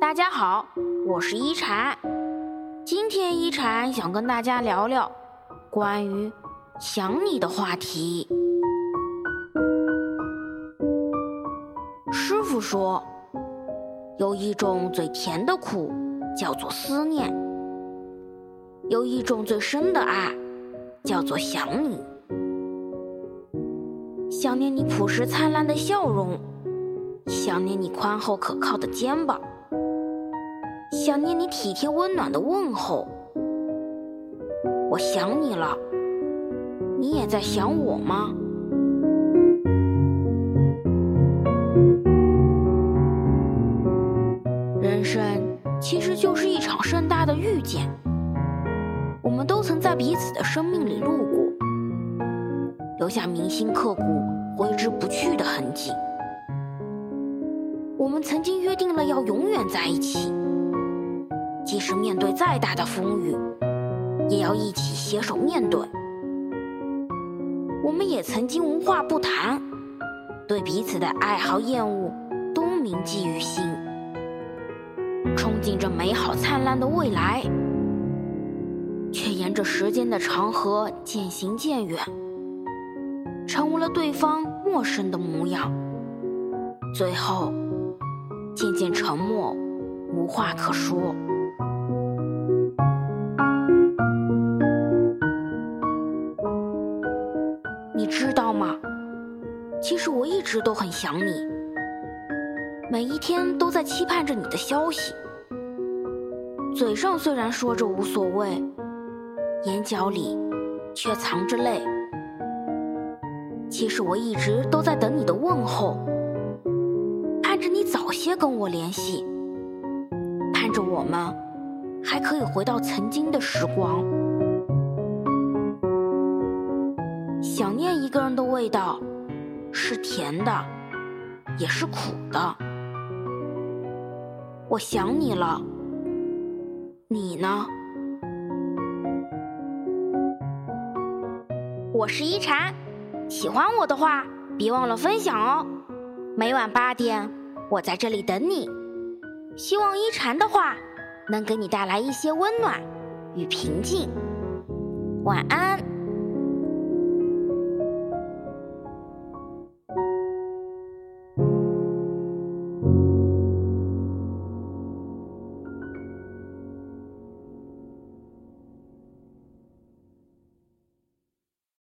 [0.00, 0.66] 大家好，
[1.06, 1.96] 我是一禅。
[2.84, 5.10] 今天一禅想跟大家聊聊
[5.70, 6.32] 关于
[6.80, 8.28] 想你的话题。
[12.10, 13.00] 师傅说，
[14.18, 15.92] 有一种最甜的苦，
[16.36, 17.30] 叫做思念；
[18.88, 20.34] 有一种最深的爱，
[21.04, 22.00] 叫做想你。
[24.28, 26.38] 想念你朴实灿烂的笑容，
[27.30, 29.40] 想念你宽厚可靠的肩膀。
[30.90, 33.06] 想念你体贴温暖的问候，
[34.90, 35.78] 我想你了，
[36.98, 38.34] 你也在想我吗？
[44.82, 45.22] 人生
[45.80, 47.88] 其实就是一场盛大的遇见，
[49.22, 51.44] 我们都曾在彼此的生命里路过，
[52.98, 54.02] 留下铭心刻骨、
[54.56, 55.92] 挥之不去的痕迹。
[58.10, 60.32] 我们曾经约定了要永远在一起。
[61.64, 63.36] 即使面对再大的风雨，
[64.28, 65.80] 也要一起携手面对。
[67.84, 69.62] 我们也曾经无话不谈，
[70.48, 72.12] 对彼此的爱好厌恶
[72.52, 73.64] 都铭记于心，
[75.36, 77.44] 憧憬着美好灿烂的未来，
[79.12, 81.96] 却沿着时间的长河渐行渐远，
[83.46, 85.72] 成为了对方陌生的模样，
[86.92, 87.52] 最后
[88.54, 89.56] 渐渐沉默，
[90.12, 91.14] 无话可说。
[97.94, 98.76] 你知道吗？
[99.80, 101.32] 其实我一直都很想你，
[102.90, 105.14] 每一天都在期盼着你的消息。
[106.74, 108.62] 嘴上虽然说着无所谓，
[109.64, 110.38] 眼角里
[110.94, 111.82] 却藏着泪。
[113.68, 115.98] 其实我一直都在等你的问候，
[118.10, 119.24] 早些跟我联系，
[120.52, 121.32] 盼着我们
[122.04, 124.04] 还可以回到曾经的时光。
[127.40, 128.98] 想念一个人的味道，
[129.70, 130.52] 是甜的，
[131.56, 131.92] 也是苦
[132.32, 132.56] 的。
[134.68, 135.62] 我想你了，
[137.06, 137.64] 你呢？
[141.92, 142.74] 我是一禅，
[143.28, 144.26] 喜欢我的话，
[144.58, 145.64] 别忘了分享哦。
[146.36, 147.30] 每晚八点，
[147.70, 148.68] 我在这里等你。
[149.56, 150.76] 希望一禅的话
[151.28, 152.80] 能给你带来一些温暖
[153.34, 154.08] 与平静。
[155.24, 155.89] 晚安。